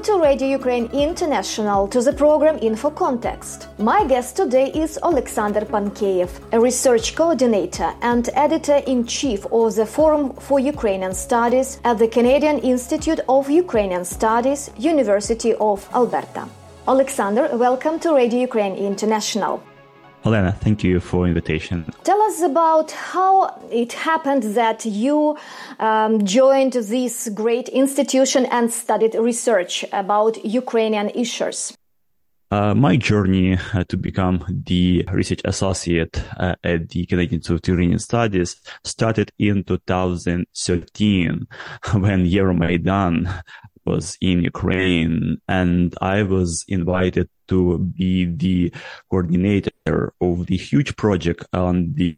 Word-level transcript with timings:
Welcome 0.00 0.18
to 0.18 0.26
Radio 0.26 0.48
Ukraine 0.48 0.86
International 0.94 1.86
to 1.88 2.00
the 2.00 2.14
program 2.14 2.58
Info 2.62 2.88
Context. 2.88 3.68
My 3.78 4.02
guest 4.06 4.34
today 4.34 4.72
is 4.72 4.98
Alexander 5.02 5.60
Pankieiev, 5.60 6.30
a 6.52 6.58
research 6.58 7.14
coordinator 7.14 7.92
and 8.00 8.30
editor 8.32 8.76
in 8.86 9.04
chief 9.04 9.44
of 9.52 9.74
the 9.74 9.84
Forum 9.84 10.32
for 10.36 10.58
Ukrainian 10.58 11.12
Studies 11.12 11.80
at 11.84 11.98
the 11.98 12.08
Canadian 12.08 12.60
Institute 12.60 13.20
of 13.28 13.50
Ukrainian 13.50 14.06
Studies, 14.06 14.70
University 14.78 15.52
of 15.56 15.86
Alberta. 15.94 16.48
Alexander, 16.88 17.54
welcome 17.58 17.98
to 18.00 18.14
Radio 18.14 18.40
Ukraine 18.40 18.76
International. 18.76 19.62
Elena, 20.24 20.52
thank 20.52 20.84
you 20.84 21.00
for 21.00 21.26
invitation. 21.26 21.84
Tell 22.04 22.20
us 22.22 22.42
about 22.42 22.90
how 22.90 23.58
it 23.70 23.94
happened 23.94 24.42
that 24.54 24.84
you 24.84 25.38
um, 25.78 26.24
joined 26.24 26.74
this 26.74 27.30
great 27.32 27.68
institution 27.70 28.44
and 28.46 28.70
studied 28.70 29.14
research 29.14 29.84
about 29.92 30.44
Ukrainian 30.44 31.08
issues. 31.10 31.72
Uh, 32.52 32.74
my 32.74 32.96
journey 32.96 33.56
uh, 33.74 33.84
to 33.84 33.96
become 33.96 34.44
the 34.66 35.06
research 35.12 35.40
associate 35.44 36.20
uh, 36.36 36.56
at 36.64 36.88
the 36.88 37.06
Canadian 37.06 37.34
Institute 37.38 37.68
of 37.68 37.68
Ukrainian 37.68 37.98
Studies 38.00 38.56
started 38.82 39.30
in 39.38 39.62
2013 39.62 41.46
when 41.92 42.26
Euromaidan 42.26 43.42
was 43.84 44.16
in 44.20 44.42
Ukraine 44.42 45.38
and 45.48 45.94
I 46.00 46.22
was 46.22 46.64
invited 46.68 47.28
to 47.48 47.78
be 47.78 48.26
the 48.26 48.72
coordinator 49.10 50.12
of 50.20 50.46
the 50.46 50.56
huge 50.56 50.96
project 50.96 51.44
on 51.52 51.94
the 51.94 52.16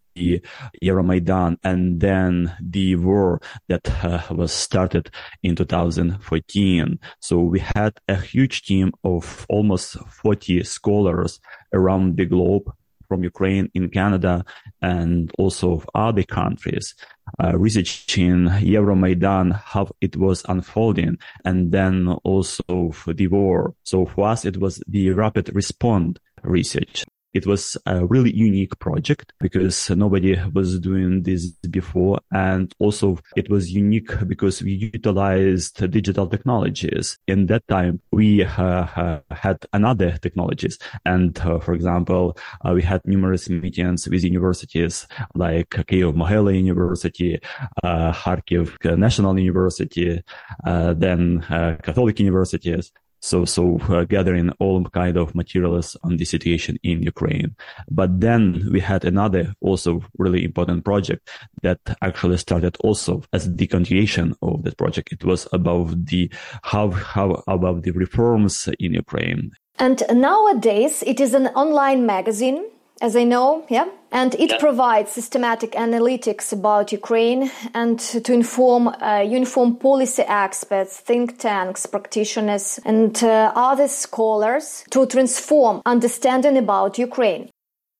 Euromaidan 0.82 1.56
and 1.64 2.00
then 2.00 2.54
the 2.60 2.96
war 2.96 3.40
that 3.68 3.88
uh, 4.04 4.22
was 4.30 4.52
started 4.52 5.10
in 5.42 5.56
2014. 5.56 6.98
So 7.20 7.38
we 7.38 7.60
had 7.60 7.98
a 8.08 8.16
huge 8.16 8.62
team 8.62 8.92
of 9.04 9.46
almost 9.48 9.96
40 10.22 10.64
scholars 10.64 11.40
around 11.72 12.18
the 12.18 12.26
globe 12.26 12.70
from 13.08 13.24
Ukraine 13.24 13.70
in 13.74 13.90
Canada 13.90 14.44
and 14.80 15.30
also 15.38 15.82
other 15.94 16.22
countries, 16.22 16.94
uh, 17.42 17.56
researching 17.56 18.46
Euromaidan, 18.48 19.52
how 19.52 19.88
it 20.00 20.16
was 20.16 20.44
unfolding, 20.48 21.18
and 21.44 21.72
then 21.72 22.08
also 22.24 22.92
the 23.06 23.26
war. 23.28 23.74
So 23.84 24.06
for 24.06 24.28
us, 24.28 24.44
it 24.44 24.58
was 24.58 24.82
the 24.86 25.10
rapid 25.10 25.54
response 25.54 26.18
research. 26.42 27.04
It 27.34 27.46
was 27.46 27.76
a 27.86 28.04
really 28.04 28.34
unique 28.34 28.78
project 28.78 29.32
because 29.40 29.90
nobody 29.90 30.38
was 30.52 30.78
doing 30.78 31.22
this 31.22 31.50
before. 31.70 32.20
And 32.30 32.72
also 32.78 33.18
it 33.36 33.48
was 33.50 33.70
unique 33.72 34.10
because 34.26 34.62
we 34.62 34.72
utilized 34.72 35.90
digital 35.90 36.26
technologies. 36.26 37.18
In 37.26 37.46
that 37.46 37.66
time, 37.68 38.00
we 38.10 38.44
uh, 38.44 38.62
uh, 38.62 39.20
had 39.30 39.64
another 39.72 40.18
technologies. 40.18 40.78
And 41.04 41.38
uh, 41.40 41.58
for 41.58 41.74
example, 41.74 42.36
uh, 42.64 42.72
we 42.72 42.82
had 42.82 43.00
numerous 43.06 43.48
meetings 43.48 44.08
with 44.08 44.24
universities 44.24 45.06
like 45.34 45.70
Kyiv 45.70 46.14
Mohyla 46.14 46.54
University, 46.54 47.40
uh, 47.82 48.12
Kharkiv 48.12 48.98
National 48.98 49.38
University, 49.38 50.22
uh, 50.64 50.94
then 50.94 51.40
Catholic 51.82 52.18
universities. 52.20 52.92
So, 53.22 53.44
so 53.44 53.78
uh, 53.88 54.04
gathering 54.04 54.50
all 54.58 54.84
kind 54.86 55.16
of 55.16 55.34
materials 55.34 55.96
on 56.02 56.16
the 56.16 56.24
situation 56.24 56.76
in 56.82 57.02
Ukraine. 57.02 57.54
But 57.88 58.20
then 58.20 58.68
we 58.72 58.80
had 58.80 59.04
another 59.04 59.54
also 59.60 60.02
really 60.18 60.44
important 60.44 60.84
project 60.84 61.30
that 61.62 61.78
actually 62.02 62.38
started 62.38 62.76
also 62.80 63.22
as 63.32 63.54
the 63.54 63.68
continuation 63.68 64.34
of 64.42 64.64
that 64.64 64.76
project. 64.76 65.12
It 65.12 65.24
was 65.24 65.46
about 65.52 66.04
the 66.06 66.30
how 66.62 66.90
how 66.90 67.42
about 67.46 67.84
the 67.84 67.92
reforms 67.92 68.68
in 68.80 68.94
Ukraine. 68.94 69.52
And 69.78 70.02
nowadays, 70.10 71.02
it 71.06 71.18
is 71.20 71.32
an 71.32 71.46
online 71.48 72.04
magazine 72.04 72.64
as 73.02 73.16
I 73.16 73.24
know, 73.24 73.66
yeah. 73.68 73.86
And 74.12 74.34
it 74.36 74.50
yeah. 74.50 74.58
provides 74.58 75.10
systematic 75.10 75.72
analytics 75.72 76.52
about 76.52 76.92
Ukraine 76.92 77.50
and 77.74 77.98
to 77.98 78.32
inform 78.32 78.88
uh, 78.88 79.24
uniform 79.26 79.76
policy 79.76 80.22
experts, 80.22 80.98
think 80.98 81.38
tanks, 81.38 81.84
practitioners, 81.86 82.78
and 82.84 83.22
uh, 83.24 83.52
other 83.56 83.88
scholars 83.88 84.84
to 84.90 85.06
transform 85.06 85.82
understanding 85.84 86.56
about 86.56 86.98
Ukraine. 86.98 87.50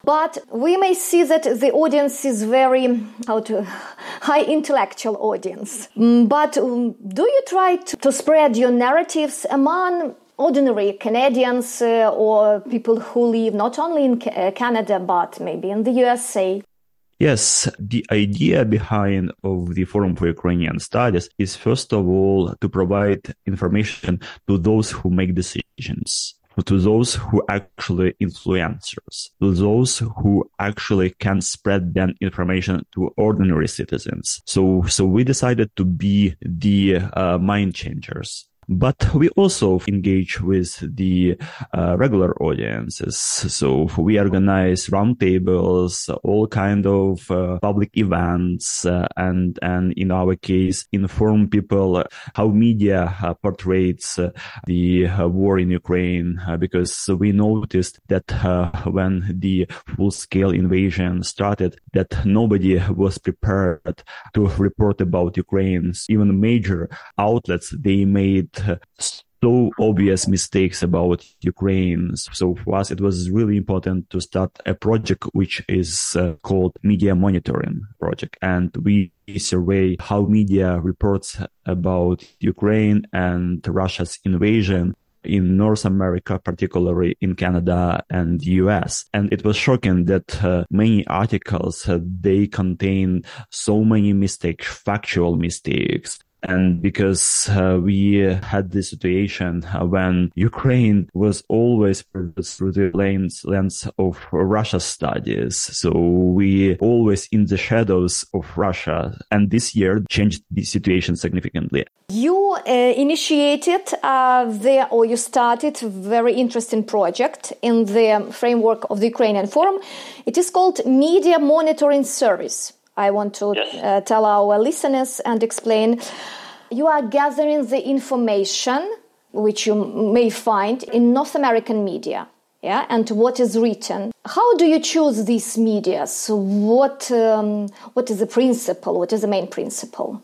But 0.05 0.39
we 0.53 0.77
may 0.77 0.95
see 0.95 1.23
that 1.25 1.45
the 1.45 1.73
audience 1.73 2.25
is 2.25 2.43
very 2.43 3.01
how 3.27 3.41
to 3.41 3.63
high 4.21 4.43
intellectual 4.43 5.17
audience. 5.17 5.89
Mm, 5.97 6.29
but 6.29 6.59
um, 6.59 6.95
do 7.09 7.23
you 7.23 7.43
try 7.49 7.77
to, 7.77 7.97
to 7.97 8.13
spread 8.13 8.57
your 8.57 8.71
narratives 8.71 9.47
among 9.51 10.15
ordinary 10.37 10.95
Canadians 10.95 11.83
uh, 11.83 12.11
or 12.15 12.61
people 12.61 12.99
who 13.01 13.27
live 13.27 13.55
not 13.55 13.79
only 13.79 14.05
in 14.05 14.23
uh, 14.23 14.51
Canada 14.55 14.99
but 14.99 15.41
maybe 15.41 15.71
in 15.71 15.83
the 15.83 15.93
USA? 15.93 16.63
Yes, 17.19 17.69
the 17.79 18.05
idea 18.11 18.65
behind 18.65 19.33
of 19.45 19.75
the 19.75 19.85
Forum 19.85 20.17
for 20.17 20.27
Ukrainian 20.27 20.81
Studies 20.81 21.29
is 21.39 21.55
first 21.55 21.93
of 21.93 22.09
all 22.09 22.55
to 22.61 22.69
provide 22.69 23.35
information 23.47 24.21
to 24.49 24.59
those 24.59 24.91
who 24.91 25.09
make 25.11 25.35
decisions 25.35 26.35
to 26.67 26.79
those 26.79 27.15
who 27.15 27.43
actually 27.49 28.15
influencers, 28.21 29.31
to 29.41 29.55
those 29.55 29.99
who 29.99 30.49
actually 30.59 31.11
can 31.19 31.41
spread 31.41 31.95
that 31.95 32.11
information 32.21 32.85
to 32.95 33.09
ordinary 33.17 33.69
citizens. 33.69 34.43
So, 34.47 34.83
so 34.83 35.05
we 35.07 35.25
decided 35.25 35.75
to 35.77 35.85
be 35.85 36.35
the 36.43 36.97
uh, 37.15 37.39
mind 37.39 37.75
changers 37.75 38.47
but 38.79 39.15
we 39.15 39.29
also 39.31 39.81
engage 39.89 40.41
with 40.41 40.79
the 40.97 41.37
uh, 41.73 41.97
regular 41.97 42.35
audiences. 42.43 43.17
So 43.17 43.89
we 43.99 44.19
organize 44.19 44.87
roundtables, 44.87 46.15
all 46.23 46.47
kind 46.47 46.87
of 46.87 47.31
uh, 47.31 47.59
public 47.61 47.91
events, 47.97 48.85
uh, 48.87 49.07
and 49.17 49.59
and 49.63 49.93
in 49.95 50.11
our 50.11 50.37
case, 50.37 50.87
inform 50.93 51.49
people 51.49 52.03
how 52.35 52.49
media 52.49 53.17
uh, 53.23 53.35
portrays 53.35 54.19
uh, 54.19 54.31
the 54.67 55.07
uh, 55.07 55.29
war 55.29 55.59
in 55.59 55.71
Ukraine. 55.71 56.41
because 56.59 57.09
we 57.19 57.33
noticed 57.33 58.01
that 58.09 58.31
when 58.87 59.25
the 59.39 59.67
full-scale 59.97 60.51
invasion 60.51 61.23
started, 61.23 61.79
that 61.93 62.25
nobody 62.25 62.79
was 62.91 63.19
prepared 63.19 64.03
to 64.35 64.47
report 64.59 65.01
about 65.01 65.37
Ukraine. 65.37 65.93
Even 66.09 66.41
major 66.41 66.89
outlets 67.19 67.75
they 67.79 68.05
made 68.05 68.51
so 69.43 69.71
obvious 69.81 70.29
mistakes 70.29 70.83
about 70.83 71.25
Ukraine. 71.41 72.17
So 72.17 72.55
for 72.55 72.77
us, 72.77 72.91
it 72.91 73.01
was 73.01 73.29
really 73.31 73.57
important 73.57 74.09
to 74.11 74.21
start 74.21 74.51
a 74.67 74.75
project 74.75 75.25
which 75.33 75.63
is 75.69 76.17
uh, 76.17 76.35
called 76.43 76.77
Media 76.83 77.15
Monitoring 77.15 77.83
Project. 77.99 78.37
And 78.41 78.71
we 78.77 79.13
survey 79.39 79.97
how 79.99 80.23
media 80.27 80.79
reports 80.79 81.41
about 81.67 82.23
Ukraine 82.41 83.03
and 83.13 83.67
Russia's 83.67 84.19
invasion 84.25 84.95
in 85.25 85.57
North 85.57 85.85
America, 85.85 86.39
particularly 86.39 87.17
in 87.21 87.35
Canada 87.35 88.05
and 88.11 88.45
US. 88.45 89.05
And 89.15 89.33
it 89.33 89.45
was 89.45 89.57
shocking 89.57 90.07
that 90.07 90.43
uh, 90.43 90.65
many 90.71 91.07
articles, 91.07 91.89
uh, 91.89 91.99
they 92.03 92.47
contain 92.47 93.23
so 93.51 93.85
many 93.85 94.13
mistakes, 94.13 94.67
factual 94.67 95.37
mistakes, 95.37 96.19
and 96.43 96.83
because 96.83 97.49
uh, 97.51 97.79
we 97.83 98.15
had 98.43 98.71
this 98.71 98.91
situation 98.91 99.65
uh, 99.65 99.85
when 99.85 100.31
Ukraine 100.35 101.09
was 101.15 101.43
always 101.49 102.03
through 102.03 102.73
the 102.73 102.91
lens, 102.95 103.45
lens 103.45 103.89
of 103.99 104.19
Russia 104.33 104.81
studies. 104.81 105.57
So 105.57 105.91
we 105.93 106.77
always 106.77 107.29
in 107.31 107.47
the 107.47 107.57
shadows 107.57 108.25
of 108.35 108.47
Russia. 108.57 109.19
And 109.31 109.51
this 109.51 109.75
year 109.75 110.03
changed 110.09 110.43
the 110.51 110.65
situation 110.65 111.17
significantly. 111.17 111.87
You 112.11 112.57
uh, 112.67 112.71
initiated 112.71 113.83
uh, 114.03 114.45
the, 114.47 114.89
or 114.91 115.05
you 115.05 115.17
started 115.17 115.83
a 115.83 115.89
very 115.89 116.35
interesting 116.35 116.85
project 116.85 117.53
in 117.63 117.87
the 117.87 118.27
framework 118.33 118.87
of 118.91 119.01
the 119.01 119.07
Ukrainian 119.07 119.47
Forum. 119.47 119.81
It 120.27 120.37
is 120.37 120.51
called 120.51 120.85
Media 120.85 121.39
Monitoring 121.39 122.05
Service. 122.05 122.73
I 122.97 123.11
want 123.11 123.35
to 123.37 123.55
yes. 123.57 123.75
uh, 123.83 124.01
tell 124.03 124.25
our 124.25 124.59
listeners 124.59 125.21
and 125.21 125.43
explain. 125.43 126.01
You 126.73 126.87
are 126.87 127.03
gathering 127.03 127.67
the 127.67 127.87
information 127.87 128.97
which 129.33 129.67
you 129.67 129.75
may 130.15 130.31
find 130.31 130.83
in 130.85 131.13
North 131.13 131.35
American 131.35 131.85
media. 131.85 132.29
Yeah, 132.63 132.87
and 132.89 133.09
what 133.11 133.41
is 133.41 133.59
written. 133.59 134.13
How 134.25 134.57
do 134.57 134.65
you 134.67 134.81
choose 134.81 135.25
these 135.25 135.59
media? 135.59 136.07
So 136.07 136.37
what 136.37 137.11
um, 137.11 137.69
what 137.93 138.09
is 138.09 138.21
the 138.21 138.27
principle? 138.27 138.99
What 138.99 139.13
is 139.13 139.21
the 139.21 139.29
main 139.29 139.49
principle? 139.49 140.23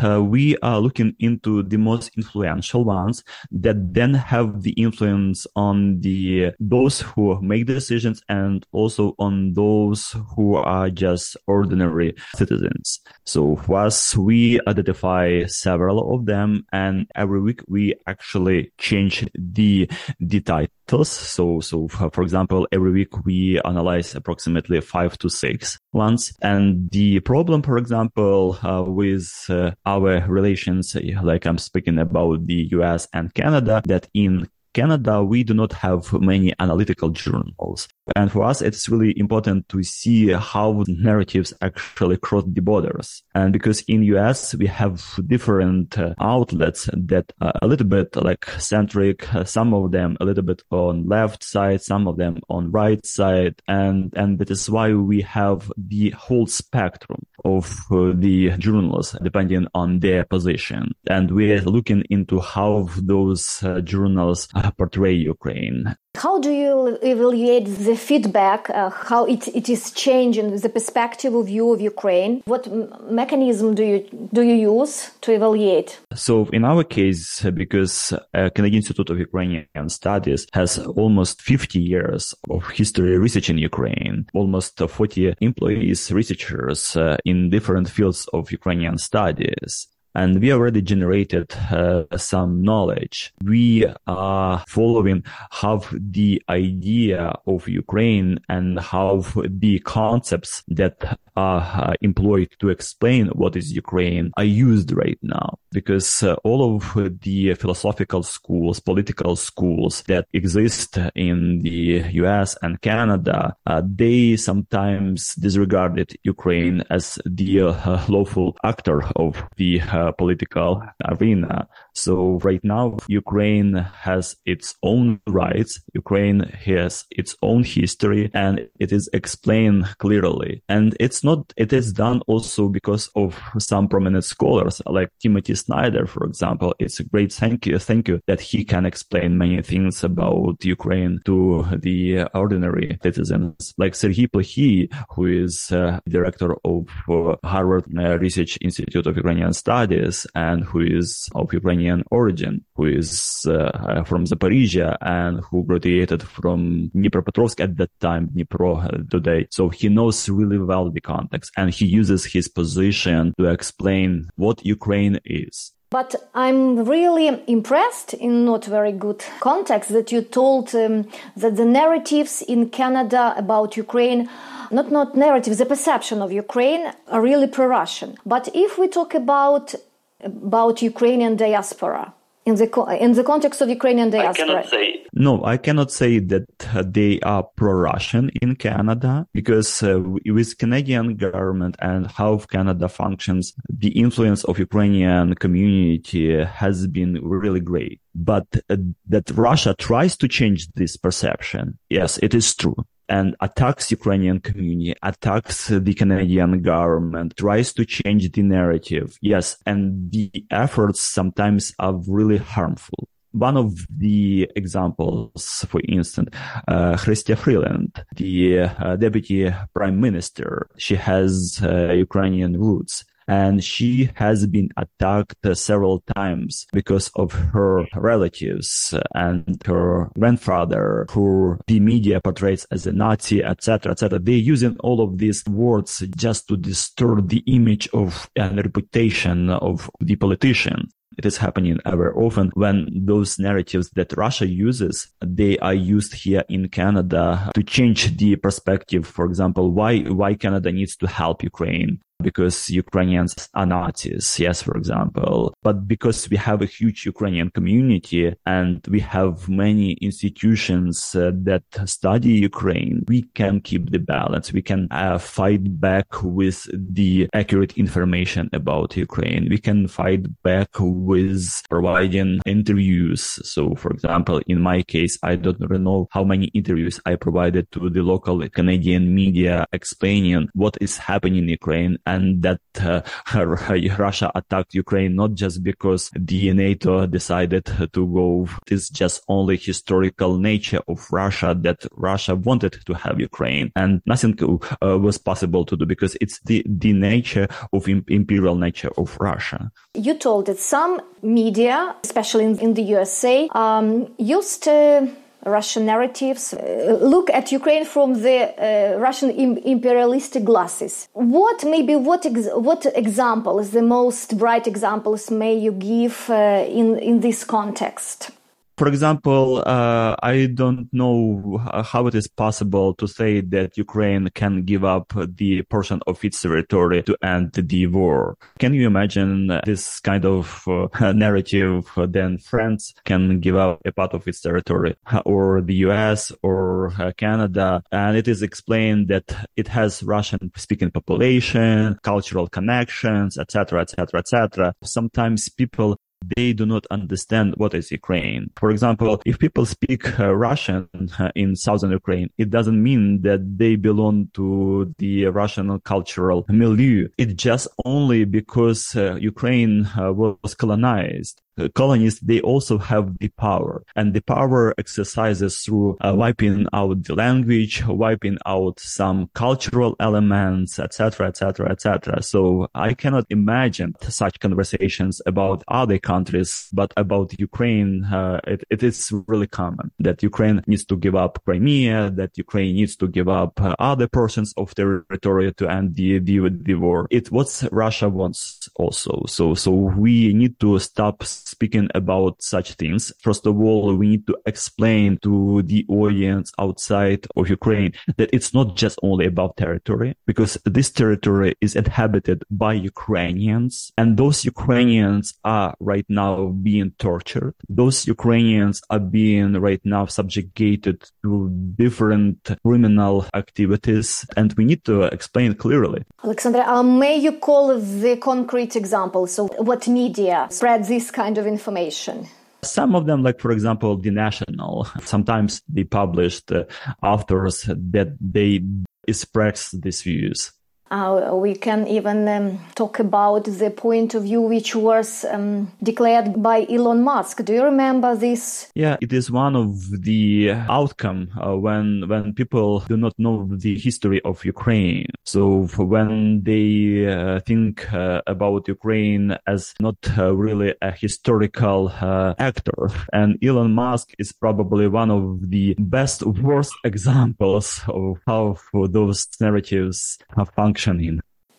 Uh, 0.00 0.22
we 0.22 0.56
are 0.58 0.80
looking 0.80 1.14
into 1.18 1.62
the 1.62 1.76
most 1.76 2.10
influential 2.16 2.84
ones 2.84 3.22
that 3.50 3.94
then 3.94 4.14
have 4.14 4.62
the 4.62 4.72
influence 4.72 5.46
on 5.56 6.00
the 6.00 6.52
those 6.60 7.00
who 7.00 7.40
make 7.40 7.66
decisions 7.66 8.22
and 8.28 8.66
also 8.72 9.14
on 9.18 9.52
those 9.54 10.14
who 10.34 10.54
are 10.56 10.90
just 10.90 11.36
ordinary 11.46 12.14
citizens. 12.34 13.00
So 13.24 13.56
for 13.56 13.80
us, 13.80 14.16
we 14.16 14.60
identify 14.66 15.44
several 15.46 16.14
of 16.14 16.26
them, 16.26 16.66
and 16.72 17.06
every 17.14 17.40
week 17.40 17.62
we 17.68 17.94
actually 18.06 18.72
change 18.78 19.26
the 19.34 19.90
the 20.20 20.40
titles. 20.40 21.08
So 21.08 21.60
so 21.60 21.88
for, 21.88 22.22
example, 22.22 22.66
every 22.72 22.92
week 22.92 23.24
we 23.24 23.60
analyze 23.64 24.14
approximately 24.14 24.80
five 24.80 25.18
to 25.18 25.28
six 25.28 25.78
ones, 25.92 26.32
and 26.42 26.90
the 26.90 27.20
problem, 27.20 27.62
for 27.62 27.78
example, 27.78 28.58
uh, 28.62 28.84
with 28.86 29.28
uh, 29.48 29.72
our 29.86 30.26
relations, 30.26 30.96
like 31.22 31.46
I'm 31.46 31.58
speaking 31.58 31.98
about 31.98 32.46
the 32.46 32.68
US 32.72 33.08
and 33.12 33.32
Canada, 33.32 33.82
that 33.86 34.08
in 34.12 34.48
Canada, 34.76 35.24
we 35.24 35.42
do 35.42 35.54
not 35.54 35.72
have 35.72 36.12
many 36.12 36.52
analytical 36.60 37.08
journals. 37.08 37.88
And 38.14 38.30
for 38.30 38.44
us, 38.44 38.60
it's 38.60 38.90
really 38.90 39.18
important 39.18 39.68
to 39.70 39.82
see 39.82 40.32
how 40.32 40.84
narratives 40.86 41.54
actually 41.62 42.18
cross 42.18 42.44
the 42.46 42.60
borders. 42.60 43.22
And 43.34 43.54
because 43.54 43.80
in 43.88 44.02
US, 44.02 44.54
we 44.54 44.66
have 44.66 45.02
different 45.26 45.98
uh, 45.98 46.14
outlets 46.20 46.90
that 46.92 47.32
are 47.40 47.54
a 47.62 47.66
little 47.66 47.86
bit 47.86 48.14
like 48.16 48.44
centric, 48.58 49.34
uh, 49.34 49.44
some 49.44 49.72
of 49.72 49.92
them 49.92 50.18
a 50.20 50.26
little 50.26 50.44
bit 50.44 50.62
on 50.70 51.08
left 51.08 51.42
side, 51.42 51.80
some 51.80 52.06
of 52.06 52.18
them 52.18 52.38
on 52.50 52.70
right 52.70 53.04
side. 53.04 53.54
And, 53.66 54.12
and 54.14 54.38
that 54.40 54.50
is 54.50 54.68
why 54.68 54.92
we 54.92 55.22
have 55.22 55.72
the 55.78 56.10
whole 56.10 56.46
spectrum 56.46 57.24
of 57.46 57.80
uh, 57.90 58.12
the 58.14 58.50
journals 58.58 59.16
depending 59.22 59.66
on 59.74 60.00
their 60.00 60.24
position. 60.26 60.92
And 61.08 61.30
we're 61.30 61.62
looking 61.62 62.04
into 62.10 62.40
how 62.40 62.90
those 62.98 63.62
uh, 63.64 63.80
journals 63.80 64.48
portray 64.70 65.12
Ukraine. 65.12 65.96
How 66.16 66.38
do 66.38 66.50
you 66.50 66.98
evaluate 67.02 67.66
the 67.66 67.94
feedback, 67.94 68.70
uh, 68.70 68.88
how 68.88 69.26
it, 69.26 69.48
it 69.48 69.68
is 69.68 69.90
changing 69.90 70.56
the 70.56 70.68
perspective 70.70 71.34
of 71.34 71.46
view 71.46 71.72
of 71.72 71.80
Ukraine? 71.80 72.42
What 72.46 72.64
mechanism 73.10 73.74
do 73.74 73.84
you 73.84 73.98
do 74.32 74.42
you 74.42 74.54
use 74.54 75.10
to 75.20 75.32
evaluate? 75.32 76.00
So 76.14 76.48
in 76.52 76.64
our 76.64 76.84
case, 76.84 77.42
because 77.62 78.12
uh, 78.12 78.48
Canadian 78.54 78.80
Institute 78.82 79.10
of 79.10 79.18
Ukrainian 79.18 79.88
Studies 79.88 80.46
has 80.54 80.78
almost 80.78 81.42
50 81.42 81.80
years 81.80 82.34
of 82.48 82.66
history 82.70 83.18
research 83.18 83.50
in 83.50 83.58
Ukraine, 83.58 84.26
almost 84.32 84.78
40 84.78 85.34
employees, 85.40 86.10
researchers 86.12 86.96
uh, 86.96 87.18
in 87.24 87.50
different 87.50 87.90
fields 87.90 88.26
of 88.32 88.50
Ukrainian 88.50 88.96
studies 88.96 89.88
and 90.16 90.40
we 90.40 90.50
already 90.50 90.80
generated 90.80 91.52
uh, 91.70 92.04
some 92.16 92.62
knowledge. 92.62 93.34
We 93.44 93.86
are 94.06 94.64
following 94.66 95.24
how 95.50 95.82
the 95.92 96.42
idea 96.48 97.34
of 97.46 97.68
Ukraine 97.68 98.38
and 98.48 98.80
how 98.80 99.24
the 99.44 99.78
concepts 99.80 100.64
that 100.68 101.18
are 101.36 101.90
uh, 101.90 101.94
employed 102.00 102.48
to 102.60 102.70
explain 102.70 103.26
what 103.28 103.56
is 103.56 103.72
Ukraine 103.72 104.32
are 104.38 104.44
used 104.44 104.90
right 104.92 105.18
now 105.22 105.58
because 105.70 106.22
uh, 106.22 106.34
all 106.42 106.76
of 106.76 106.94
the 107.20 107.52
philosophical 107.52 108.22
schools, 108.22 108.80
political 108.80 109.36
schools 109.36 110.02
that 110.08 110.26
exist 110.32 110.98
in 111.14 111.58
the 111.58 112.02
US 112.22 112.56
and 112.62 112.80
Canada, 112.80 113.54
uh, 113.66 113.82
they 113.84 114.36
sometimes 114.36 115.34
disregarded 115.34 116.16
Ukraine 116.22 116.82
as 116.88 117.18
the 117.26 117.60
uh, 117.60 118.02
lawful 118.08 118.56
actor 118.64 119.02
of 119.16 119.44
the 119.58 119.82
political 120.12 120.82
arena. 121.04 121.68
So 121.94 122.38
right 122.42 122.62
now, 122.62 122.98
Ukraine 123.08 123.74
has 123.74 124.36
its 124.44 124.74
own 124.82 125.20
rights. 125.26 125.80
Ukraine 125.94 126.40
has 126.40 127.04
its 127.10 127.36
own 127.42 127.64
history 127.64 128.30
and 128.34 128.68
it 128.78 128.92
is 128.92 129.08
explained 129.12 129.86
clearly. 129.98 130.62
And 130.68 130.96
it's 131.00 131.24
not, 131.24 131.52
it 131.56 131.72
is 131.72 131.92
done 131.92 132.20
also 132.26 132.68
because 132.68 133.08
of 133.16 133.38
some 133.58 133.88
prominent 133.88 134.24
scholars 134.24 134.82
like 134.86 135.10
Timothy 135.20 135.54
Snyder, 135.54 136.06
for 136.06 136.24
example. 136.24 136.74
It's 136.78 137.00
a 137.00 137.04
great 137.04 137.32
thank 137.32 137.66
you. 137.66 137.78
Thank 137.78 138.08
you 138.08 138.20
that 138.26 138.40
he 138.40 138.64
can 138.64 138.84
explain 138.86 139.38
many 139.38 139.62
things 139.62 140.04
about 140.04 140.64
Ukraine 140.64 141.20
to 141.24 141.66
the 141.80 142.24
ordinary 142.34 142.98
citizens 143.02 143.74
like 143.78 143.92
Serhiy 143.92 144.28
Plokhy, 144.28 144.92
who 145.14 145.26
is 145.26 145.72
uh, 145.72 146.00
director 146.08 146.54
of 146.64 146.86
uh, 147.08 147.36
Harvard 147.44 147.84
Research 148.20 148.58
Institute 148.60 149.06
of 149.06 149.16
Ukrainian 149.16 149.52
Studies 149.52 149.95
and 150.34 150.64
who 150.64 150.80
is 150.80 151.28
of 151.34 151.52
Ukrainian 151.52 152.02
origin, 152.10 152.64
who 152.76 152.86
is 152.86 153.46
uh, 153.48 154.04
from 154.04 154.24
Zaporizhia 154.24 154.96
and 155.00 155.40
who 155.40 155.64
graduated 155.64 156.22
from 156.22 156.90
Dnipropetrovsk 156.94 157.60
at 157.60 157.76
that 157.76 157.90
time, 158.00 158.28
Dnipro 158.34 158.84
uh, 158.84 159.02
today. 159.10 159.46
So 159.50 159.68
he 159.68 159.88
knows 159.88 160.28
really 160.28 160.58
well 160.58 160.90
the 160.90 161.00
context 161.00 161.52
and 161.56 161.70
he 161.70 161.86
uses 161.86 162.24
his 162.24 162.48
position 162.48 163.34
to 163.38 163.46
explain 163.46 164.28
what 164.36 164.64
Ukraine 164.64 165.18
is. 165.24 165.72
But 165.88 166.16
I'm 166.34 166.84
really 166.84 167.28
impressed 167.46 168.12
in 168.14 168.44
not 168.44 168.64
very 168.64 168.90
good 168.90 169.24
context 169.40 169.90
that 169.90 170.10
you 170.10 170.22
told 170.22 170.74
um, 170.74 171.06
that 171.36 171.54
the 171.56 171.64
narratives 171.64 172.42
in 172.42 172.70
Canada 172.70 173.34
about 173.36 173.76
Ukraine 173.76 174.28
not 174.70 174.90
not 174.90 175.16
narratives, 175.16 175.58
the 175.58 175.66
perception 175.66 176.22
of 176.22 176.32
Ukraine 176.32 176.92
are 177.08 177.20
really 177.20 177.46
pro-Russian. 177.46 178.16
But 178.24 178.48
if 178.54 178.78
we 178.78 178.88
talk 178.88 179.14
about 179.14 179.74
about 180.22 180.82
Ukrainian 180.82 181.36
diaspora 181.36 182.14
in 182.46 182.54
the 182.54 182.68
in 183.00 183.12
the 183.12 183.24
context 183.24 183.60
of 183.60 183.68
Ukrainian 183.68 184.10
diaspora? 184.10 184.44
I 184.44 184.46
cannot 184.46 184.66
say. 184.70 185.02
No, 185.12 185.44
I 185.44 185.56
cannot 185.56 185.90
say 185.90 186.20
that 186.20 186.46
uh, 186.74 186.84
they 186.86 187.20
are 187.20 187.42
pro-Russian 187.56 188.30
in 188.40 188.54
Canada 188.54 189.26
because 189.32 189.82
uh, 189.82 190.00
with 190.24 190.56
Canadian 190.58 191.16
government 191.16 191.76
and 191.80 192.06
how 192.06 192.38
Canada 192.38 192.88
functions, 192.88 193.54
the 193.68 193.88
influence 193.88 194.44
of 194.44 194.58
Ukrainian 194.58 195.34
community 195.34 196.26
has 196.44 196.86
been 196.86 197.12
really 197.22 197.60
great. 197.60 198.00
But 198.14 198.46
uh, 198.70 198.76
that 199.08 199.30
Russia 199.30 199.74
tries 199.74 200.16
to 200.18 200.28
change 200.28 200.72
this 200.74 200.96
perception, 200.96 201.78
yes, 201.90 202.18
it 202.22 202.32
is 202.32 202.54
true 202.54 202.76
and 203.08 203.36
attacks 203.40 203.90
Ukrainian 203.90 204.40
community, 204.40 204.94
attacks 205.02 205.68
the 205.68 205.94
Canadian 205.94 206.62
government, 206.62 207.36
tries 207.36 207.72
to 207.74 207.84
change 207.84 208.30
the 208.32 208.42
narrative. 208.42 209.18
Yes. 209.20 209.56
And 209.66 210.10
the 210.10 210.30
efforts 210.50 211.00
sometimes 211.00 211.74
are 211.78 211.94
really 212.08 212.38
harmful. 212.38 213.08
One 213.32 213.56
of 213.56 213.86
the 213.94 214.50
examples, 214.56 215.66
for 215.68 215.80
instance, 215.86 216.30
uh, 216.68 216.94
Chrystia 216.94 217.36
Freeland, 217.36 218.02
the 218.14 218.60
uh, 218.60 218.96
deputy 218.96 219.52
prime 219.74 220.00
minister, 220.00 220.68
she 220.78 220.94
has 220.94 221.60
uh, 221.62 221.92
Ukrainian 221.92 222.58
roots 222.58 223.04
and 223.28 223.62
she 223.62 224.10
has 224.14 224.46
been 224.46 224.68
attacked 224.76 225.36
several 225.56 226.02
times 226.14 226.66
because 226.72 227.10
of 227.16 227.32
her 227.32 227.86
relatives 227.96 228.94
and 229.14 229.62
her 229.66 230.10
grandfather 230.18 231.06
who 231.10 231.58
the 231.66 231.80
media 231.80 232.20
portrays 232.20 232.66
as 232.70 232.86
a 232.86 232.92
Nazi, 232.92 233.42
etc., 233.42 233.92
etc. 233.92 234.18
They're 234.18 234.34
using 234.34 234.76
all 234.80 235.00
of 235.00 235.18
these 235.18 235.44
words 235.46 236.02
just 236.16 236.48
to 236.48 236.56
distort 236.56 237.28
the 237.28 237.42
image 237.46 237.88
of 237.92 238.28
and 238.36 238.56
reputation 238.56 239.50
of 239.50 239.90
the 240.00 240.16
politician. 240.16 240.88
It 241.18 241.24
is 241.24 241.38
happening 241.38 241.78
ever 241.86 242.14
often 242.14 242.50
when 242.54 242.88
those 242.92 243.38
narratives 243.38 243.88
that 243.94 244.12
Russia 244.16 244.46
uses, 244.46 245.08
they 245.24 245.56
are 245.58 245.72
used 245.72 246.12
here 246.12 246.44
in 246.50 246.68
Canada 246.68 247.50
to 247.54 247.62
change 247.62 248.18
the 248.18 248.36
perspective. 248.36 249.06
For 249.06 249.24
example, 249.24 249.70
why, 249.70 250.00
why 250.00 250.34
Canada 250.34 250.70
needs 250.72 250.94
to 250.96 251.06
help 251.06 251.42
Ukraine 251.42 252.00
because 252.22 252.70
Ukrainians 252.70 253.48
are 253.54 253.66
Nazis, 253.66 254.38
yes, 254.38 254.62
for 254.62 254.76
example, 254.76 255.54
but 255.62 255.86
because 255.86 256.28
we 256.30 256.36
have 256.36 256.62
a 256.62 256.66
huge 256.66 257.06
Ukrainian 257.06 257.50
community 257.50 258.34
and 258.46 258.84
we 258.88 259.00
have 259.00 259.48
many 259.48 259.92
institutions 259.94 261.14
uh, 261.14 261.30
that 261.34 261.64
study 261.84 262.32
Ukraine, 262.50 263.04
we 263.08 263.22
can 263.34 263.60
keep 263.60 263.90
the 263.90 263.98
balance. 263.98 264.52
We 264.52 264.62
can 264.62 264.88
uh, 264.90 265.18
fight 265.18 265.80
back 265.80 266.06
with 266.22 266.66
the 266.72 267.28
accurate 267.34 267.76
information 267.76 268.48
about 268.52 268.96
Ukraine. 268.96 269.48
We 269.48 269.58
can 269.58 269.88
fight 269.88 270.24
back 270.42 270.70
with 270.80 271.62
providing 271.68 272.40
interviews. 272.46 273.22
So, 273.44 273.74
for 273.74 273.90
example, 273.90 274.40
in 274.46 274.60
my 274.60 274.82
case, 274.82 275.18
I 275.22 275.36
don't 275.36 275.60
know 275.60 276.08
how 276.10 276.24
many 276.24 276.46
interviews 276.46 277.00
I 277.04 277.16
provided 277.16 277.70
to 277.72 277.90
the 277.90 278.02
local 278.02 278.46
Canadian 278.48 279.14
media 279.14 279.66
explaining 279.72 280.48
what 280.54 280.76
is 280.80 280.98
happening 280.98 281.36
in 281.36 281.48
Ukraine 281.48 281.98
and 282.06 282.42
that 282.42 282.60
uh, 282.80 283.02
Russia 283.98 284.30
attacked 284.34 284.74
Ukraine 284.74 285.16
not 285.16 285.34
just 285.34 285.62
because 285.62 286.10
the 286.14 286.52
NATO 286.52 287.06
decided 287.06 287.66
to 287.66 288.06
go. 288.06 288.48
It's 288.68 288.88
just 288.88 289.22
only 289.28 289.56
historical 289.56 290.38
nature 290.38 290.80
of 290.88 291.06
Russia 291.10 291.56
that 291.60 291.86
Russia 291.92 292.34
wanted 292.34 292.78
to 292.86 292.94
have 292.94 293.20
Ukraine, 293.20 293.72
and 293.76 294.00
nothing 294.06 294.38
uh, 294.40 294.98
was 294.98 295.18
possible 295.18 295.64
to 295.64 295.76
do 295.76 295.86
because 295.86 296.16
it's 296.20 296.40
the 296.40 296.64
the 296.66 296.92
nature 296.92 297.48
of 297.72 297.88
imperial 297.88 298.54
nature 298.54 298.90
of 298.96 299.16
Russia. 299.20 299.70
You 299.94 300.14
told 300.14 300.46
that 300.46 300.58
some 300.58 301.00
media, 301.22 301.94
especially 302.04 302.44
in, 302.44 302.58
in 302.58 302.74
the 302.74 302.82
USA, 302.82 303.48
um, 303.52 304.08
used 304.18 304.62
to 304.64 305.08
Russian 305.46 305.86
narratives 305.86 306.52
uh, 306.52 306.98
look 307.00 307.30
at 307.30 307.52
Ukraine 307.52 307.84
from 307.84 308.20
the 308.22 308.38
uh, 308.42 308.98
Russian 308.98 309.30
Im- 309.30 309.58
imperialistic 309.58 310.44
glasses. 310.44 311.08
What 311.12 311.64
maybe 311.64 311.94
what 311.96 312.26
ex- 312.26 312.48
what 312.54 312.86
examples, 312.94 313.70
the 313.70 313.82
most 313.82 314.36
bright 314.36 314.66
examples, 314.66 315.30
may 315.30 315.54
you 315.54 315.72
give 315.72 316.16
uh, 316.28 316.64
in 316.80 316.98
in 316.98 317.20
this 317.20 317.44
context? 317.44 318.30
For 318.76 318.88
example, 318.88 319.62
uh, 319.66 320.16
I 320.22 320.50
don't 320.52 320.92
know 320.92 321.58
how 321.82 322.06
it 322.08 322.14
is 322.14 322.28
possible 322.28 322.92
to 322.94 323.08
say 323.08 323.40
that 323.40 323.78
Ukraine 323.78 324.28
can 324.34 324.64
give 324.64 324.84
up 324.84 325.14
the 325.16 325.62
portion 325.62 326.00
of 326.06 326.22
its 326.22 326.42
territory 326.42 327.02
to 327.04 327.16
end 327.22 327.52
the 327.54 327.86
war. 327.86 328.36
Can 328.58 328.74
you 328.74 328.86
imagine 328.86 329.60
this 329.64 329.98
kind 330.00 330.26
of 330.26 330.62
uh, 330.68 331.12
narrative? 331.14 331.90
Then 331.96 332.36
France 332.36 332.92
can 333.06 333.40
give 333.40 333.56
up 333.56 333.80
a 333.86 333.92
part 333.92 334.12
of 334.12 334.28
its 334.28 334.42
territory, 334.42 334.94
or 335.24 335.62
the 335.62 335.76
US 335.86 336.30
or 336.42 336.92
uh, 337.00 337.12
Canada, 337.16 337.82
and 337.90 338.14
it 338.14 338.28
is 338.28 338.42
explained 338.42 339.08
that 339.08 339.48
it 339.56 339.68
has 339.68 340.02
Russian-speaking 340.02 340.90
population, 340.90 341.98
cultural 342.02 342.46
connections, 342.46 343.38
etc., 343.38 343.80
etc., 343.80 344.20
etc. 344.20 344.74
Sometimes 344.82 345.48
people 345.48 345.95
they 346.36 346.52
do 346.52 346.66
not 346.66 346.86
understand 346.90 347.54
what 347.56 347.74
is 347.74 347.90
Ukraine. 347.90 348.50
For 348.56 348.70
example, 348.70 349.22
if 349.24 349.38
people 349.38 349.66
speak 349.66 350.18
uh, 350.18 350.34
Russian 350.34 350.88
uh, 351.18 351.30
in 351.34 351.56
southern 351.56 351.90
Ukraine, 351.90 352.30
it 352.38 352.50
doesn't 352.50 352.82
mean 352.82 353.22
that 353.22 353.58
they 353.58 353.76
belong 353.76 354.30
to 354.34 354.94
the 354.98 355.26
Russian 355.26 355.78
cultural 355.80 356.44
milieu. 356.48 357.08
It's 357.18 357.34
just 357.34 357.68
only 357.84 358.24
because 358.24 358.96
uh, 358.96 359.16
Ukraine 359.16 359.88
uh, 359.98 360.12
was 360.12 360.54
colonized 360.54 361.40
colonists, 361.74 362.20
they 362.20 362.40
also 362.40 362.78
have 362.78 363.18
the 363.18 363.28
power 363.28 363.82
and 363.94 364.14
the 364.14 364.20
power 364.20 364.74
exercises 364.78 365.62
through 365.62 365.96
uh, 366.00 366.12
wiping 366.14 366.66
out 366.72 367.02
the 367.04 367.14
language, 367.14 367.84
wiping 367.86 368.38
out 368.46 368.78
some 368.80 369.30
cultural 369.34 369.96
elements, 370.00 370.78
etc., 370.78 371.28
etc., 371.28 371.70
etc. 371.70 372.22
So 372.22 372.68
I 372.74 372.94
cannot 372.94 373.26
imagine 373.30 373.94
such 374.02 374.40
conversations 374.40 375.20
about 375.26 375.64
other 375.68 375.98
countries, 375.98 376.68
but 376.72 376.92
about 376.96 377.38
Ukraine, 377.38 378.04
uh, 378.04 378.40
it, 378.46 378.64
it 378.70 378.82
is 378.82 379.12
really 379.26 379.46
common 379.46 379.90
that 379.98 380.22
Ukraine 380.22 380.62
needs 380.66 380.84
to 380.86 380.96
give 380.96 381.14
up 381.14 381.42
Crimea, 381.44 382.10
that 382.10 382.36
Ukraine 382.36 382.74
needs 382.74 382.96
to 382.96 383.08
give 383.08 383.28
up 383.28 383.60
uh, 383.60 383.74
other 383.78 384.08
portions 384.08 384.52
of 384.56 384.74
territory 384.74 385.52
to 385.54 385.68
end 385.68 385.94
the, 385.94 386.18
the, 386.18 386.48
the 386.50 386.74
war. 386.74 387.06
It's 387.10 387.30
what 387.30 387.48
Russia 387.72 388.08
wants 388.08 388.68
also. 388.76 389.24
So, 389.26 389.54
so 389.54 389.70
we 389.70 390.32
need 390.34 390.58
to 390.60 390.78
stop 390.78 391.22
speaking 391.46 391.88
about 391.94 392.42
such 392.42 392.74
things, 392.74 393.12
first 393.22 393.46
of 393.46 393.60
all, 393.60 393.94
we 393.94 394.08
need 394.08 394.26
to 394.26 394.36
explain 394.46 395.18
to 395.22 395.62
the 395.62 395.84
audience 395.88 396.52
outside 396.58 397.26
of 397.36 397.48
Ukraine 397.48 397.92
that 398.16 398.30
it's 398.32 398.52
not 398.52 398.76
just 398.76 398.98
only 399.02 399.26
about 399.26 399.56
territory, 399.56 400.16
because 400.26 400.58
this 400.64 400.90
territory 400.90 401.54
is 401.60 401.76
inhabited 401.76 402.44
by 402.50 402.72
Ukrainians, 402.74 403.92
and 403.96 404.16
those 404.16 404.44
Ukrainians 404.44 405.34
are 405.44 405.74
right 405.80 406.06
now 406.08 406.46
being 406.46 406.92
tortured. 406.98 407.54
Those 407.68 408.06
Ukrainians 408.06 408.80
are 408.90 409.00
being 409.00 409.52
right 409.54 409.80
now 409.84 410.06
subjugated 410.06 411.04
to 411.22 411.50
different 411.76 412.38
criminal 412.64 413.26
activities, 413.34 414.26
and 414.36 414.52
we 414.54 414.64
need 414.64 414.84
to 414.84 415.02
explain 415.04 415.54
clearly. 415.54 416.02
Alexandra, 416.24 416.82
may 416.82 417.16
you 417.16 417.32
call 417.32 417.78
the 417.78 418.16
concrete 418.16 418.76
examples? 418.76 419.32
So, 419.32 419.46
what 419.58 419.86
media 419.88 420.46
spread 420.50 420.84
this 420.84 421.10
kind 421.10 421.35
of 421.36 421.46
information? 421.46 422.26
Some 422.62 422.94
of 422.94 423.06
them, 423.06 423.22
like 423.22 423.40
for 423.40 423.50
example, 423.50 423.96
the 423.96 424.10
National, 424.10 424.88
sometimes 425.02 425.62
they 425.68 425.84
published 425.84 426.50
uh, 426.50 426.64
authors 427.02 427.62
that 427.68 428.16
they 428.20 428.62
express 429.06 429.70
these 429.70 430.02
views. 430.02 430.52
Uh, 430.90 431.32
we 431.34 431.54
can 431.54 431.86
even 431.88 432.28
um, 432.28 432.58
talk 432.76 433.00
about 433.00 433.44
the 433.44 433.70
point 433.70 434.14
of 434.14 434.22
view 434.22 434.40
which 434.40 434.76
was 434.76 435.24
um, 435.24 435.72
declared 435.82 436.40
by 436.40 436.64
Elon 436.70 437.02
Musk. 437.02 437.44
Do 437.44 437.52
you 437.52 437.64
remember 437.64 438.14
this? 438.14 438.70
Yeah, 438.74 438.96
it 439.00 439.12
is 439.12 439.30
one 439.30 439.56
of 439.56 440.02
the 440.02 440.52
outcome 440.68 441.30
uh, 441.40 441.56
when 441.56 442.08
when 442.08 442.34
people 442.34 442.80
do 442.88 442.96
not 442.96 443.14
know 443.18 443.48
the 443.50 443.76
history 443.78 444.20
of 444.22 444.44
Ukraine. 444.44 445.06
So 445.24 445.66
when 445.76 446.44
they 446.44 447.06
uh, 447.12 447.40
think 447.40 447.92
uh, 447.92 448.22
about 448.28 448.68
Ukraine 448.68 449.36
as 449.46 449.74
not 449.80 449.96
uh, 450.16 450.34
really 450.36 450.74
a 450.82 450.92
historical 450.92 451.92
uh, 452.00 452.34
actor, 452.38 452.90
and 453.12 453.38
Elon 453.42 453.72
Musk 453.74 454.12
is 454.20 454.30
probably 454.30 454.86
one 454.86 455.10
of 455.10 455.50
the 455.50 455.74
best 455.78 456.22
worst 456.22 456.74
examples 456.84 457.80
of 457.88 458.20
how 458.26 458.56
those 458.72 459.26
narratives 459.40 460.18
have 460.36 460.50
functioned 460.50 460.75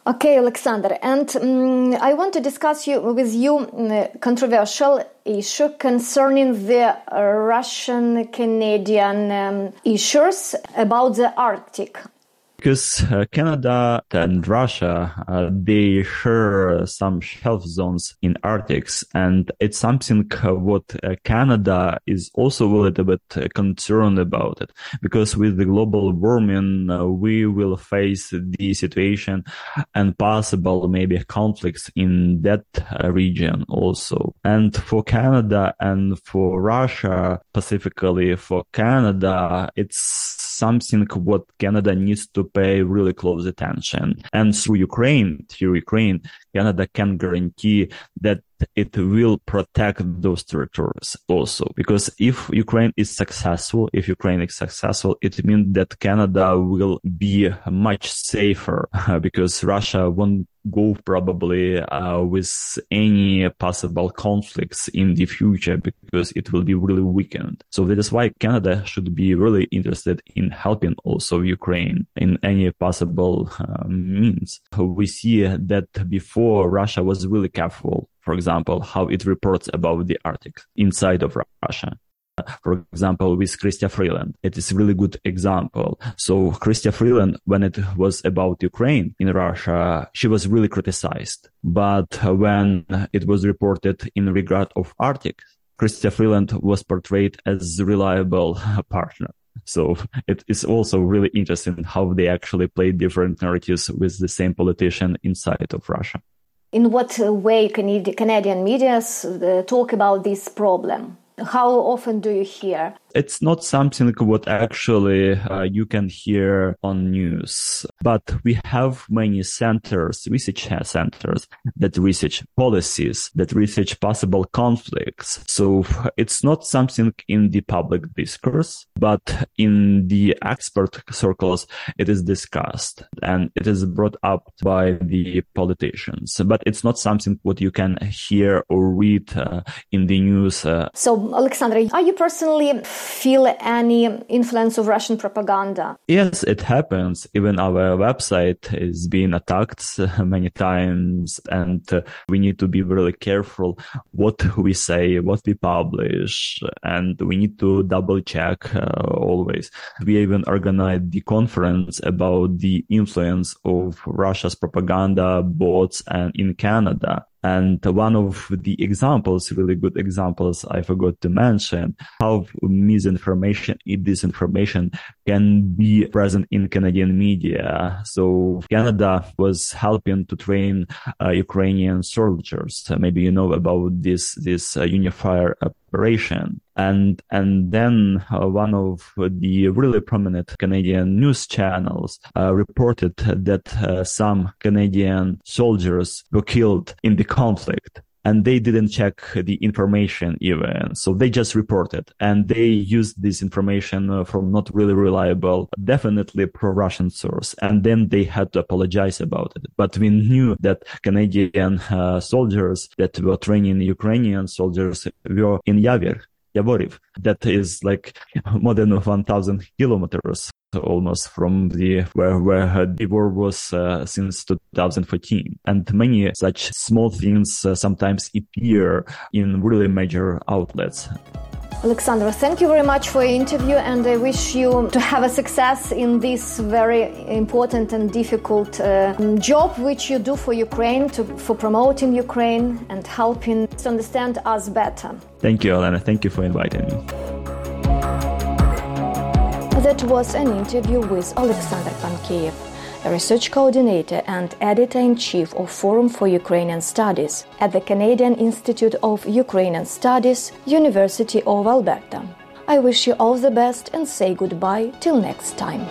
Okay, 0.08 0.38
Alexander, 0.38 0.98
and 1.02 1.36
um, 1.36 1.94
I 1.96 2.14
want 2.14 2.32
to 2.34 2.40
discuss 2.40 2.88
you, 2.88 3.02
with 3.02 3.34
you 3.34 3.58
um, 3.58 4.08
controversial 4.22 5.04
issue 5.26 5.70
concerning 5.78 6.66
the 6.66 6.96
Russian 7.12 8.28
Canadian 8.28 9.30
um, 9.32 9.74
issues 9.84 10.56
about 10.78 11.18
the 11.18 11.34
Arctic 11.36 11.98
because 12.58 13.04
uh, 13.04 13.26
Canada 13.32 14.04
and 14.12 14.48
Russia 14.48 15.14
uh, 15.28 15.50
they 15.52 16.04
share 16.04 16.86
some 16.86 17.22
shelf 17.22 17.64
zones 17.64 18.16
in 18.22 18.36
Arctics, 18.44 19.04
and 19.14 19.52
it's 19.60 19.78
something 19.78 20.30
uh, 20.44 20.56
what 20.56 20.84
uh, 21.04 21.16
Canada 21.24 22.00
is 22.08 22.32
also 22.34 22.68
a 22.68 22.84
little 22.84 23.06
bit 23.06 23.22
uh, 23.36 23.48
concerned 23.54 24.20
about 24.20 24.62
it 24.62 24.72
because 25.02 25.38
with 25.38 25.58
the 25.58 25.66
global 25.66 26.12
warming 26.12 26.90
uh, 26.90 27.06
we 27.06 27.46
will 27.46 27.78
face 27.78 28.34
the 28.58 28.74
situation 28.74 29.44
and 29.94 30.18
possible 30.18 30.88
maybe 30.88 31.24
conflicts 31.26 31.92
in 31.96 32.42
that 32.42 32.66
region 33.12 33.64
also. 33.70 34.34
And 34.44 34.76
for 34.76 35.04
Canada 35.04 35.76
and 35.80 36.20
for 36.24 36.62
Russia, 36.62 37.40
specifically 37.52 38.36
for 38.36 38.64
Canada, 38.74 39.70
it's 39.76 40.47
something 40.58 41.06
what 41.14 41.44
Canada 41.60 41.96
needs 41.96 42.28
to 42.28 42.44
pay 42.44 42.82
really 42.82 43.14
close 43.14 43.46
attention. 43.46 44.22
And 44.34 44.56
through 44.56 44.76
Ukraine, 44.76 45.46
through 45.50 45.76
Ukraine, 45.76 46.22
Canada 46.56 46.88
can 46.88 47.18
guarantee 47.18 47.90
that 48.22 48.40
it 48.76 48.98
will 48.98 49.38
protect 49.54 50.02
those 50.22 50.44
territories 50.44 51.16
also. 51.28 51.72
Because 51.76 52.10
if 52.20 52.50
Ukraine 52.52 52.94
is 52.98 53.16
successful, 53.16 53.90
if 53.94 54.08
Ukraine 54.08 54.42
is 54.42 54.56
successful, 54.56 55.18
it 55.22 55.44
means 55.46 55.74
that 55.74 56.00
Canada 56.00 56.58
will 56.58 57.00
be 57.18 57.50
much 57.70 58.12
safer 58.12 58.90
because 59.22 59.64
Russia 59.64 60.10
won't 60.10 60.48
go 60.72 60.96
probably 61.06 61.80
uh, 61.80 62.22
with 62.22 62.80
any 62.92 63.50
possible 63.50 64.10
conflicts 64.10 64.88
in 64.90 65.16
the 65.16 65.26
future 65.26 65.78
because 65.78 66.32
it 66.32 66.52
will 66.52 66.64
be 66.64 66.74
really 66.74 67.02
weakened. 67.02 67.64
So 67.72 67.86
that 67.86 68.00
is 68.00 68.12
why 68.12 68.30
Canada 68.40 68.84
should 68.86 69.14
be 69.16 69.36
really 69.36 69.66
interested 69.66 70.22
in 70.36 70.52
helping 70.52 70.96
also 71.04 71.42
Ukraine 71.42 72.08
in 72.16 72.38
any 72.44 72.72
possible 72.72 73.52
uh, 73.60 73.88
means. 73.88 74.62
We 74.78 75.08
see 75.08 75.44
that 75.44 76.10
before 76.10 76.70
Russia 76.70 77.04
was 77.04 77.28
really 77.28 77.50
careful 77.50 78.10
for 78.28 78.34
example, 78.34 78.82
how 78.82 79.08
it 79.08 79.26
reports 79.26 79.70
about 79.72 80.08
the 80.08 80.20
Arctic 80.26 80.60
inside 80.76 81.24
of 81.24 81.38
Russia. 81.64 81.98
For 82.64 82.86
example, 82.94 83.36
with 83.36 83.58
Chrystia 83.60 83.90
Freeland, 83.90 84.36
it 84.44 84.58
is 84.58 84.72
a 84.72 84.76
really 84.76 84.94
good 84.94 85.20
example. 85.24 86.00
So 86.18 86.52
Chrystia 86.52 86.94
Freeland, 86.94 87.40
when 87.46 87.64
it 87.64 87.78
was 87.96 88.24
about 88.26 88.64
Ukraine 88.64 89.16
in 89.20 89.32
Russia, 89.32 90.10
she 90.14 90.28
was 90.28 90.48
really 90.48 90.68
criticized. 90.68 91.50
But 91.64 92.20
when 92.24 92.86
it 93.14 93.26
was 93.28 93.46
reported 93.46 94.10
in 94.16 94.34
regard 94.34 94.70
of 94.76 94.94
Arctic, 95.00 95.40
Chrystia 95.80 96.12
Freeland 96.12 96.52
was 96.54 96.84
portrayed 96.84 97.38
as 97.46 97.80
a 97.80 97.86
reliable 97.86 98.60
partner. 98.90 99.32
So 99.66 99.98
it 100.28 100.44
is 100.48 100.64
also 100.64 101.00
really 101.00 101.30
interesting 101.30 101.84
how 101.84 102.14
they 102.14 102.28
actually 102.28 102.68
play 102.68 102.92
different 102.92 103.42
narratives 103.42 103.90
with 103.90 104.20
the 104.20 104.28
same 104.28 104.54
politician 104.54 105.18
inside 105.24 105.74
of 105.74 105.90
Russia. 105.90 106.22
In 106.72 106.92
what 106.92 107.18
way 107.20 107.70
can 107.70 108.04
Canadian 108.04 108.64
media 108.64 108.98
uh, 108.98 109.64
talk 109.64 109.94
about 109.94 110.24
this 110.24 110.48
problem? 110.48 111.18
How 111.44 111.70
often 111.70 112.20
do 112.20 112.32
you 112.32 112.44
hear 112.44 112.96
It's 113.16 113.42
not 113.42 113.64
something 113.64 114.14
what 114.20 114.48
actually 114.48 115.34
uh, 115.34 115.64
you 115.64 115.86
can 115.86 116.10
hear 116.10 116.78
on 116.84 117.12
news, 117.12 117.86
but 118.02 118.22
we 118.44 118.60
have 118.66 119.06
many 119.10 119.44
centers, 119.44 120.28
research 120.30 120.68
centers 120.84 121.48
that 121.78 121.98
research 121.98 122.44
policies, 122.58 123.32
that 123.36 123.54
research 123.54 124.00
possible 124.00 124.46
conflicts. 124.46 125.44
So 125.48 125.86
it's 126.18 126.44
not 126.44 126.66
something 126.66 127.14
in 127.28 127.50
the 127.50 127.62
public 127.62 128.14
discourse, 128.14 128.86
but 128.96 129.48
in 129.58 130.08
the 130.08 130.36
expert 130.44 131.02
circles, 131.12 131.66
it 131.98 132.10
is 132.10 132.24
discussed 132.24 133.04
and 133.24 133.50
it 133.56 133.68
is 133.68 133.86
brought 133.86 134.18
up 134.24 134.52
by 134.62 134.92
the 135.02 135.42
politicians, 135.56 136.40
but 136.46 136.62
it's 136.66 136.84
not 136.84 137.00
something 137.00 137.40
what 137.44 137.62
you 137.62 137.72
can 137.72 137.98
hear 138.02 138.64
or 138.70 138.90
read 138.90 139.36
uh, 139.38 139.62
in 139.92 140.08
the 140.08 140.20
news. 140.20 140.66
Uh. 140.66 140.90
So, 140.94 141.34
Alexander, 141.36 141.88
are 141.94 142.02
you 142.02 142.14
personally 142.14 142.82
feel 143.08 143.48
any 143.60 144.06
influence 144.28 144.78
of 144.78 144.88
Russian 144.88 145.18
propaganda? 145.18 145.98
Yes, 146.08 146.44
it 146.44 146.62
happens. 146.62 147.28
Even 147.34 147.60
our 147.60 147.98
website 147.98 148.74
is 148.74 149.08
being 149.08 149.34
attacked 149.34 150.00
many 150.24 150.50
times, 150.50 151.40
and 151.50 151.82
uh, 151.94 152.02
we 152.30 152.40
need 152.40 152.60
to 152.60 152.68
be 152.68 152.82
really 152.82 153.14
careful 153.14 153.80
what 154.12 154.58
we 154.58 154.74
say, 154.74 155.20
what 155.20 155.42
we 155.46 155.54
publish, 155.54 156.60
and 156.84 157.20
we 157.22 157.38
need 157.38 157.58
to 157.60 157.84
double 157.84 158.20
check 158.22 158.76
uh, 158.76 158.90
always. 159.14 159.72
We 160.06 160.18
even 160.18 160.44
organized 160.48 161.12
the 161.12 161.22
conference 161.22 162.00
about 162.04 162.60
the 162.60 162.86
influence 162.90 163.56
of 163.64 164.00
Russia's 164.06 164.56
propaganda 164.56 165.42
bots 165.44 166.04
and 166.08 166.32
in 166.36 166.54
Canada. 166.56 167.26
And 167.48 167.80
one 167.86 168.16
of 168.16 168.48
the 168.52 168.76
examples, 168.88 169.52
really 169.52 169.76
good 169.76 169.96
examples, 169.98 170.66
I 170.66 170.82
forgot 170.82 171.16
to 171.22 171.30
mention 171.30 171.96
how 172.20 172.46
misinformation 172.62 173.78
and 173.86 174.06
disinformation 174.06 174.86
can 175.26 175.44
be 175.76 176.06
present 176.08 176.48
in 176.52 176.68
Canadian 176.68 177.18
media. 177.18 178.02
So 178.06 178.62
Canada 178.70 179.12
was 179.38 179.72
helping 179.72 180.26
to 180.26 180.36
train 180.36 180.88
uh, 181.24 181.30
Ukrainian 181.46 182.04
soldiers. 182.04 182.74
Maybe 183.04 183.22
you 183.22 183.32
know 183.32 183.54
about 183.54 183.92
this 184.08 184.24
this 184.48 184.76
uh, 184.76 184.84
unifier 184.84 185.56
operation. 185.98 186.62
And, 186.76 187.22
and 187.32 187.72
then 187.72 188.24
uh, 188.32 188.48
one 188.48 188.76
of 188.76 189.12
the 189.18 189.70
really 189.70 190.00
prominent 190.00 190.56
Canadian 190.60 191.20
news 191.20 191.48
channels 191.48 192.20
uh, 192.36 192.54
reported 192.54 193.18
that 193.18 193.74
uh, 193.78 194.04
some 194.04 194.54
Canadian 194.60 195.42
soldiers 195.44 196.24
were 196.32 196.44
killed 196.44 196.94
in 197.02 197.16
the 197.16 197.24
conflict 197.24 198.02
and 198.28 198.44
they 198.44 198.60
didn't 198.60 198.90
check 198.90 199.16
the 199.34 199.56
information 199.70 200.38
even. 200.42 200.94
So 200.96 201.14
they 201.14 201.30
just 201.30 201.56
reported 201.56 202.12
and 202.20 202.38
they 202.50 202.68
used 202.98 203.22
this 203.22 203.42
information 203.42 204.10
uh, 204.10 204.26
from 204.26 204.52
not 204.52 204.70
really 204.74 204.94
reliable, 204.94 205.70
definitely 205.82 206.46
pro-Russian 206.46 207.10
source. 207.10 207.56
And 207.62 207.86
then 207.86 208.10
they 208.10 208.26
had 208.26 208.52
to 208.52 208.60
apologize 208.60 209.22
about 209.22 209.54
it. 209.56 209.68
But 209.78 209.98
we 209.98 210.10
knew 210.10 210.58
that 210.60 210.84
Canadian 211.04 211.80
uh, 211.80 212.20
soldiers 212.20 212.90
that 212.98 213.18
were 213.22 213.38
training 213.38 213.80
Ukrainian 213.80 214.46
soldiers 214.50 215.08
were 215.30 215.60
in 215.66 215.78
Yavor 215.80 216.20
Yavoriv. 216.58 216.98
That 217.20 217.46
is 217.46 217.84
like 217.84 218.18
more 218.54 218.74
than 218.74 218.92
1,000 218.92 219.68
kilometers 219.80 220.52
almost 220.84 221.30
from 221.30 221.70
the 221.70 222.02
where 222.14 222.40
where 222.40 222.86
the 222.86 223.06
war 223.06 223.30
was 223.30 223.72
uh, 223.74 224.06
since 224.06 224.44
2014 224.44 225.58
and 225.66 225.94
many 225.94 226.30
such 226.36 226.74
small 226.74 227.10
things 227.10 227.64
uh, 227.66 227.74
sometimes 227.74 228.30
appear 228.36 229.06
in 229.32 229.62
really 229.62 229.88
major 229.88 230.42
outlets 230.50 231.08
Alexandra, 231.84 232.32
thank 232.32 232.60
you 232.60 232.68
very 232.68 232.82
much 232.82 233.10
for 233.10 233.24
your 233.24 233.32
interview, 233.32 233.76
and 233.76 234.06
I 234.08 234.18
wish 234.18 234.56
you 234.56 234.90
to 234.92 235.00
have 235.00 235.22
a 235.22 235.30
success 235.30 235.92
in 235.92 236.20
this 236.20 236.60
very 236.60 237.04
important 237.28 237.94
and 237.94 238.12
difficult 238.12 238.80
uh, 238.80 239.14
job 239.36 239.78
which 239.78 240.10
you 240.10 240.18
do 240.18 240.36
for 240.36 240.54
Ukraine, 240.54 241.08
to, 241.10 241.24
for 241.24 241.56
promoting 241.56 242.16
Ukraine 242.16 242.84
and 242.90 243.06
helping 243.06 243.68
to 243.68 243.90
understand 243.90 244.40
us 244.44 244.70
better. 244.70 245.16
Thank 245.40 245.64
you, 245.64 245.76
Elena. 245.76 246.00
Thank 246.00 246.24
you 246.24 246.32
for 246.32 246.44
inviting 246.44 246.82
me. 246.88 247.06
That 249.84 250.04
was 250.04 250.34
an 250.34 250.48
interview 250.48 251.00
with 251.00 251.32
Alexander 251.38 251.92
Pankieiev 252.02 252.67
research 253.12 253.52
coordinator 253.52 254.22
and 254.28 254.56
editor 254.60 255.00
in 255.00 255.16
chief 255.16 255.54
of 255.56 255.70
Forum 255.72 256.10
for 256.10 256.28
Ukrainian 256.28 256.82
Studies 256.82 257.46
at 257.60 257.72
the 257.72 257.82
Canadian 257.82 258.36
Institute 258.36 258.96
of 259.04 259.28
Ukrainian 259.28 259.86
Studies, 259.86 260.52
University 260.66 261.44
of 261.44 261.68
Alberta. 261.68 262.22
I 262.68 262.80
wish 262.80 263.08
you 263.08 263.14
all 263.14 263.38
the 263.38 263.52
best 263.52 263.92
and 263.94 264.08
say 264.08 264.34
goodbye 264.34 264.92
till 265.00 265.22
next 265.22 265.58
time. 265.58 265.88